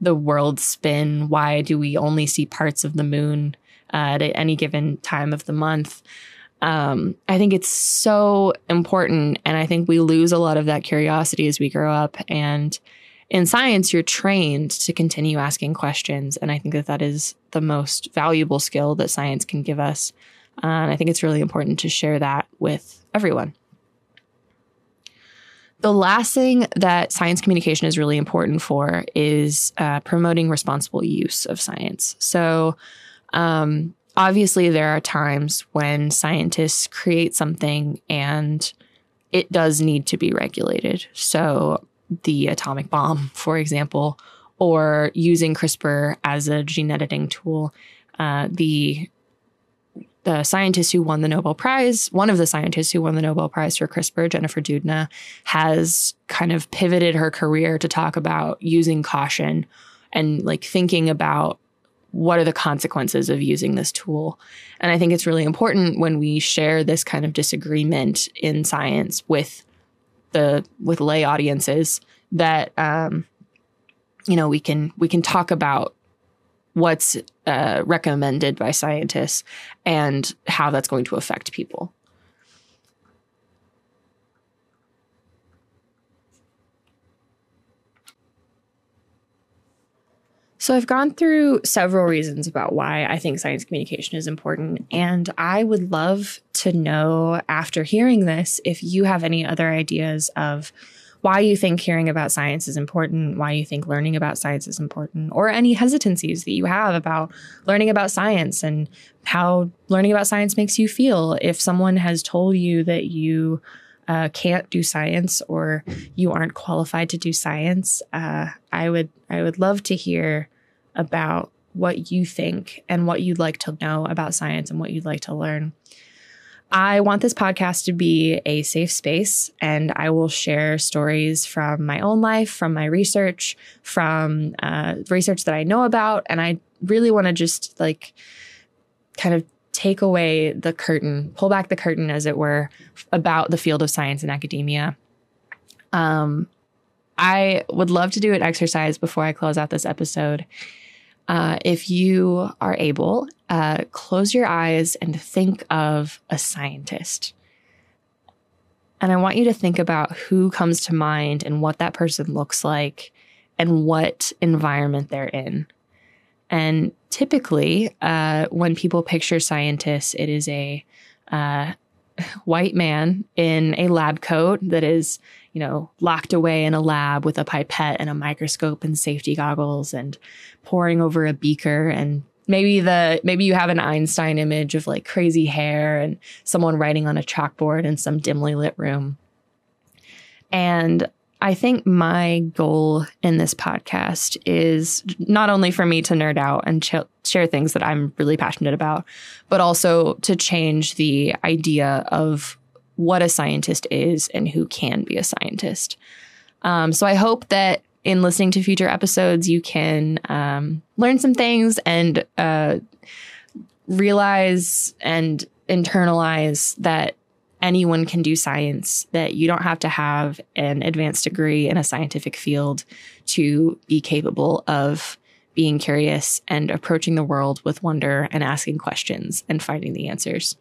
the 0.01 0.15
world 0.15 0.59
spin? 0.59 1.29
Why 1.29 1.61
do 1.61 1.77
we 1.77 1.95
only 1.95 2.25
see 2.25 2.45
parts 2.45 2.83
of 2.83 2.95
the 2.95 3.03
moon 3.03 3.55
uh, 3.93 4.17
at 4.19 4.21
any 4.35 4.55
given 4.55 4.97
time 4.97 5.31
of 5.31 5.45
the 5.45 5.53
month? 5.53 6.01
Um, 6.61 7.15
I 7.27 7.37
think 7.37 7.53
it's 7.53 7.67
so 7.67 8.53
important. 8.69 9.39
And 9.45 9.57
I 9.57 9.65
think 9.65 9.87
we 9.87 9.99
lose 9.99 10.31
a 10.31 10.37
lot 10.37 10.57
of 10.57 10.65
that 10.65 10.83
curiosity 10.83 11.47
as 11.47 11.59
we 11.59 11.69
grow 11.69 11.91
up. 11.93 12.17
And 12.27 12.77
in 13.29 13.45
science, 13.45 13.91
you're 13.91 14.03
trained 14.03 14.71
to 14.71 14.93
continue 14.93 15.37
asking 15.37 15.73
questions. 15.73 16.37
And 16.37 16.51
I 16.51 16.57
think 16.57 16.73
that 16.73 16.85
that 16.85 17.01
is 17.01 17.35
the 17.51 17.61
most 17.61 18.13
valuable 18.13 18.59
skill 18.59 18.95
that 18.95 19.09
science 19.09 19.45
can 19.45 19.61
give 19.63 19.79
us. 19.79 20.13
Uh, 20.63 20.67
and 20.67 20.91
I 20.91 20.95
think 20.95 21.09
it's 21.09 21.23
really 21.23 21.41
important 21.41 21.79
to 21.79 21.89
share 21.89 22.17
that 22.19 22.47
with 22.59 23.05
everyone. 23.13 23.53
The 25.81 25.93
last 25.93 26.33
thing 26.33 26.65
that 26.75 27.11
science 27.11 27.39
communication 27.39 27.85
is 27.85 27.99
really 27.99 28.17
important 28.17 28.63
for 28.63 29.05
is 29.13 29.73
uh, 29.77 29.99
promoting 29.99 30.49
responsible 30.49 31.03
use 31.03 31.45
of 31.45 31.61
science. 31.61 32.15
So, 32.17 32.75
um, 33.33 33.93
obviously, 34.17 34.69
there 34.69 34.89
are 34.89 34.99
times 34.99 35.61
when 35.71 36.11
scientists 36.11 36.87
create 36.87 37.35
something 37.35 38.01
and 38.09 38.73
it 39.31 39.49
does 39.51 39.79
need 39.79 40.05
to 40.07 40.17
be 40.17 40.31
regulated. 40.31 41.05
So, 41.13 41.87
the 42.23 42.47
atomic 42.47 42.89
bomb, 42.89 43.31
for 43.33 43.57
example, 43.57 44.19
or 44.59 45.11
using 45.13 45.53
CRISPR 45.53 46.17
as 46.23 46.47
a 46.47 46.63
gene 46.63 46.91
editing 46.91 47.29
tool. 47.29 47.73
Uh, 48.19 48.49
the 48.51 49.09
the 50.23 50.43
scientist 50.43 50.91
who 50.91 51.01
won 51.01 51.21
the 51.21 51.29
Nobel 51.29 51.55
Prize, 51.55 52.11
one 52.11 52.29
of 52.29 52.37
the 52.37 52.45
scientists 52.45 52.91
who 52.91 53.01
won 53.01 53.15
the 53.15 53.21
Nobel 53.21 53.47
Prize 53.47 53.77
for 53.77 53.87
CRISPR, 53.87 54.29
Jennifer 54.29 54.59
Doudna, 54.59 55.07
has 55.45 56.15
kind 56.27 56.51
of 56.51 56.69
pivoted 56.69 57.15
her 57.15 57.31
career 57.31 57.77
to 57.77 57.87
talk 57.87 58.17
about 58.17 58.61
using 58.61 59.03
caution 59.03 59.65
and 60.11 60.43
like 60.43 60.65
thinking 60.65 61.09
about 61.09 61.59
what 62.11 62.39
are 62.39 62.43
the 62.43 62.53
consequences 62.53 63.29
of 63.29 63.41
using 63.41 63.75
this 63.75 63.91
tool. 63.91 64.39
And 64.79 64.91
I 64.91 64.97
think 64.97 65.13
it's 65.13 65.27
really 65.27 65.43
important 65.43 65.99
when 65.99 66.19
we 66.19 66.39
share 66.39 66.83
this 66.83 67.03
kind 67.03 67.25
of 67.25 67.33
disagreement 67.33 68.27
in 68.35 68.63
science 68.63 69.23
with 69.27 69.63
the 70.31 70.65
with 70.79 70.99
lay 70.99 71.23
audiences 71.23 72.01
that 72.31 72.71
um, 72.77 73.25
you 74.25 74.35
know 74.35 74.49
we 74.49 74.59
can 74.59 74.91
we 74.97 75.07
can 75.07 75.21
talk 75.21 75.51
about 75.51 75.95
what's 76.73 77.17
uh, 77.47 77.81
recommended 77.85 78.55
by 78.55 78.71
scientists 78.71 79.43
and 79.85 80.35
how 80.47 80.69
that's 80.69 80.87
going 80.87 81.05
to 81.05 81.15
affect 81.15 81.51
people. 81.51 81.91
So, 90.59 90.75
I've 90.75 90.87
gone 90.87 91.13
through 91.13 91.61
several 91.65 92.05
reasons 92.05 92.47
about 92.47 92.73
why 92.73 93.05
I 93.05 93.19
think 93.19 93.39
science 93.39 93.63
communication 93.63 94.17
is 94.17 94.27
important. 94.27 94.85
And 94.91 95.29
I 95.37 95.63
would 95.63 95.91
love 95.91 96.39
to 96.53 96.73
know 96.73 97.41
after 97.47 97.83
hearing 97.83 98.25
this 98.25 98.59
if 98.65 98.81
you 98.81 99.03
have 99.03 99.23
any 99.23 99.45
other 99.45 99.69
ideas 99.69 100.29
of 100.35 100.71
why 101.21 101.39
you 101.39 101.57
think 101.57 101.79
hearing 101.79 102.09
about 102.09 102.31
science 102.31 102.67
is 102.67 102.77
important, 102.77 103.37
why 103.37 103.51
you 103.51 103.65
think 103.65 103.87
learning 103.87 104.15
about 104.15 104.37
science 104.37 104.67
is 104.67 104.79
important, 104.79 105.31
or 105.33 105.49
any 105.49 105.73
hesitancies 105.73 106.43
that 106.43 106.51
you 106.51 106.65
have 106.65 106.95
about 106.95 107.31
learning 107.65 107.89
about 107.89 108.11
science 108.11 108.63
and 108.63 108.89
how 109.25 109.69
learning 109.89 110.11
about 110.11 110.27
science 110.27 110.55
makes 110.57 110.77
you 110.79 110.87
feel. 110.87 111.37
If 111.41 111.59
someone 111.59 111.97
has 111.97 112.23
told 112.23 112.55
you 112.55 112.83
that 112.83 113.05
you 113.05 113.61
uh, 114.07 114.29
can't 114.29 114.69
do 114.69 114.83
science 114.83 115.41
or 115.47 115.83
you 116.15 116.31
aren't 116.31 116.53
qualified 116.53 117.09
to 117.09 117.17
do 117.17 117.33
science, 117.33 118.01
uh, 118.13 118.47
I 118.71 118.89
would 118.89 119.09
I 119.29 119.43
would 119.43 119.59
love 119.59 119.83
to 119.83 119.95
hear 119.95 120.49
about 120.95 121.51
what 121.73 122.11
you 122.11 122.25
think 122.25 122.83
and 122.89 123.05
what 123.05 123.21
you'd 123.21 123.39
like 123.39 123.57
to 123.59 123.77
know 123.81 124.05
about 124.05 124.33
science 124.33 124.71
and 124.71 124.79
what 124.79 124.91
you'd 124.91 125.05
like 125.05 125.21
to 125.21 125.35
learn. 125.35 125.73
I 126.69 126.99
want 126.99 127.21
this 127.21 127.33
podcast 127.33 127.85
to 127.85 127.93
be 127.93 128.41
a 128.45 128.61
safe 128.63 128.91
space, 128.91 129.49
and 129.61 129.93
I 129.95 130.09
will 130.09 130.27
share 130.27 130.77
stories 130.77 131.45
from 131.45 131.85
my 131.85 132.01
own 132.01 132.19
life, 132.19 132.49
from 132.49 132.73
my 132.73 132.85
research, 132.85 133.55
from 133.83 134.53
uh, 134.61 134.95
research 135.09 135.45
that 135.45 135.55
I 135.55 135.63
know 135.63 135.83
about. 135.83 136.25
And 136.29 136.41
I 136.41 136.59
really 136.81 137.09
want 137.09 137.27
to 137.27 137.33
just 137.33 137.79
like 137.79 138.13
kind 139.17 139.33
of 139.33 139.45
take 139.77 140.01
away 140.01 140.53
the 140.53 140.73
curtain, 140.73 141.31
pull 141.35 141.49
back 141.49 141.69
the 141.69 141.75
curtain, 141.75 142.09
as 142.09 142.25
it 142.25 142.35
were, 142.35 142.67
about 143.11 143.51
the 143.51 143.59
field 143.59 143.83
of 143.83 143.91
science 143.91 144.23
and 144.23 144.31
academia. 144.31 144.97
Um, 145.93 146.47
I 147.19 147.63
would 147.69 147.91
love 147.91 148.09
to 148.13 148.19
do 148.19 148.33
an 148.33 148.41
exercise 148.41 148.97
before 148.97 149.23
I 149.23 149.33
close 149.33 149.55
out 149.55 149.69
this 149.69 149.85
episode 149.85 150.47
uh, 151.27 151.59
if 151.63 151.91
you 151.91 152.49
are 152.59 152.75
able, 152.79 153.27
uh, 153.49 153.83
close 153.91 154.33
your 154.33 154.47
eyes 154.47 154.95
and 154.95 155.21
think 155.21 155.63
of 155.69 156.19
a 156.31 156.39
scientist. 156.39 157.35
And 158.99 159.11
I 159.11 159.17
want 159.17 159.35
you 159.35 159.43
to 159.43 159.53
think 159.53 159.77
about 159.77 160.17
who 160.17 160.49
comes 160.49 160.81
to 160.85 160.95
mind 160.95 161.43
and 161.43 161.61
what 161.61 161.77
that 161.77 161.93
person 161.93 162.33
looks 162.33 162.63
like 162.63 163.11
and 163.59 163.85
what 163.85 164.31
environment 164.41 165.09
they're 165.09 165.25
in. 165.25 165.67
And 166.49 166.91
typically, 167.09 167.95
uh, 168.01 168.47
when 168.51 168.75
people 168.75 169.03
picture 169.03 169.39
scientists, 169.39 170.13
it 170.13 170.29
is 170.29 170.47
a 170.47 170.85
uh, 171.31 171.73
white 172.45 172.75
man 172.75 173.25
in 173.35 173.75
a 173.77 173.87
lab 173.87 174.21
coat 174.21 174.59
that 174.63 174.83
is 174.83 175.19
you 175.57 175.59
know, 175.59 175.89
locked 176.01 176.33
away 176.33 176.65
in 176.65 176.75
a 176.75 176.79
lab 176.79 177.25
with 177.25 177.39
a 177.39 177.43
pipette 177.43 177.97
and 177.99 178.11
a 178.11 178.13
microscope 178.13 178.83
and 178.83 178.95
safety 178.95 179.35
goggles 179.35 179.91
and 179.91 180.15
pouring 180.61 181.01
over 181.01 181.25
a 181.25 181.33
beaker 181.33 181.89
and 181.89 182.21
maybe 182.47 182.79
the 182.79 183.19
maybe 183.23 183.43
you 183.43 183.55
have 183.55 183.71
an 183.71 183.79
Einstein 183.79 184.37
image 184.37 184.75
of 184.75 184.85
like 184.85 185.03
crazy 185.03 185.47
hair 185.47 185.99
and 185.99 186.19
someone 186.43 186.75
writing 186.75 187.07
on 187.07 187.17
a 187.17 187.23
chalkboard 187.23 187.85
in 187.85 187.97
some 187.97 188.19
dimly 188.19 188.53
lit 188.53 188.75
room. 188.77 189.17
And 190.51 191.09
I 191.39 191.53
think 191.53 191.85
my 191.85 192.39
goal 192.55 193.05
in 193.21 193.37
this 193.37 193.53
podcast 193.53 194.37
is 194.45 195.03
not 195.19 195.49
only 195.49 195.69
for 195.69 195.85
me 195.85 196.01
to 196.03 196.13
nerd 196.13 196.37
out 196.37 196.63
and 196.65 196.81
ch- 196.81 196.95
share 197.23 197.45
things 197.45 197.73
that 197.73 197.83
I'm 197.83 198.13
really 198.17 198.37
passionate 198.37 198.73
about, 198.73 199.05
but 199.49 199.61
also 199.61 200.15
to 200.15 200.35
change 200.35 200.95
the 200.95 201.35
idea 201.43 202.05
of 202.07 202.57
what 202.95 203.21
a 203.21 203.29
scientist 203.29 203.85
is 203.91 204.27
and 204.29 204.49
who 204.49 204.65
can 204.67 205.03
be 205.03 205.17
a 205.17 205.23
scientist. 205.23 205.97
Um, 206.63 206.91
so 206.91 207.05
I 207.05 207.13
hope 207.13 207.47
that 207.49 207.81
in 208.03 208.21
listening 208.21 208.51
to 208.51 208.63
future 208.63 208.87
episodes, 208.87 209.47
you 209.47 209.61
can 209.61 210.19
um, 210.29 210.81
learn 210.95 211.19
some 211.19 211.35
things 211.35 211.77
and 211.79 212.25
uh, 212.37 212.79
realize 213.87 214.95
and 215.01 215.45
internalize 215.69 216.75
that 216.77 217.15
anyone 217.61 218.05
can 218.05 218.21
do 218.21 218.35
science, 218.35 219.07
that 219.11 219.33
you 219.33 219.47
don't 219.47 219.63
have 219.63 219.79
to 219.79 219.89
have 219.89 220.39
an 220.55 220.83
advanced 220.83 221.23
degree 221.23 221.69
in 221.69 221.77
a 221.77 221.83
scientific 221.83 222.35
field 222.35 222.83
to 223.25 223.79
be 223.87 224.01
capable 224.01 224.63
of 224.67 225.17
being 225.53 225.79
curious 225.79 226.41
and 226.47 226.69
approaching 226.69 227.15
the 227.15 227.23
world 227.23 227.61
with 227.63 227.81
wonder 227.81 228.27
and 228.31 228.43
asking 228.43 228.77
questions 228.77 229.43
and 229.49 229.63
finding 229.63 229.93
the 229.93 230.07
answers. 230.07 230.55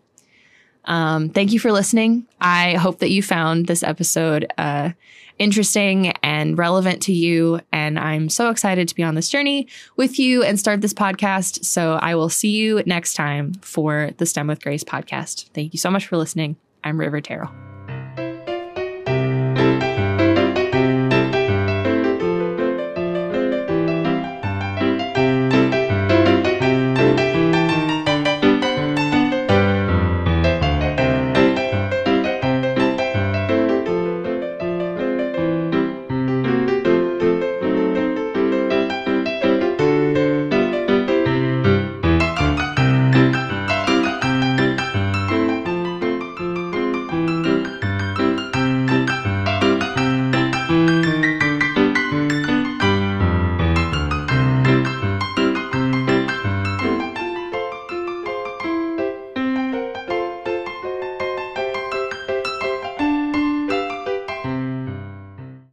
Um, 0.87 1.29
thank 1.29 1.53
you 1.53 1.61
for 1.61 1.73
listening. 1.73 2.27
I 2.41 2.75
hope 2.75 3.01
that 3.01 3.11
you 3.11 3.23
found 3.23 3.67
this 3.67 3.83
episode 3.83 4.47
uh, 4.57 4.91
interesting 5.39 6.13
and 6.23 6.57
relevant 6.57 7.03
to 7.03 7.13
you. 7.13 7.61
And 7.73 7.99
I'm 7.99 8.29
so 8.29 8.51
excited 8.51 8.89
to 8.89 8.95
be 8.95 9.03
on 9.03 9.17
this 9.17 9.29
journey 9.29 9.67
with 9.97 10.19
you 10.19 10.43
and 10.43 10.59
start 10.59 10.81
this 10.81 10.95
podcast. 10.95 11.65
So 11.65 11.95
I 12.01 12.15
will 12.15 12.31
see 12.31 12.51
you 12.51 12.83
next 12.87 13.15
time 13.15 13.55
for 13.55 14.11
the 14.17 14.27
STEM 14.27 14.47
with 14.47 14.63
Grace 14.63 14.85
podcast. 14.85 15.51
Thank 15.51 15.73
you 15.75 15.79
so 15.79 15.91
much 15.91 16.07
for 16.07 16.17
listening. 16.17 16.57
I'm 16.85 16.99
River 16.99 17.21
Terrell. 17.21 17.51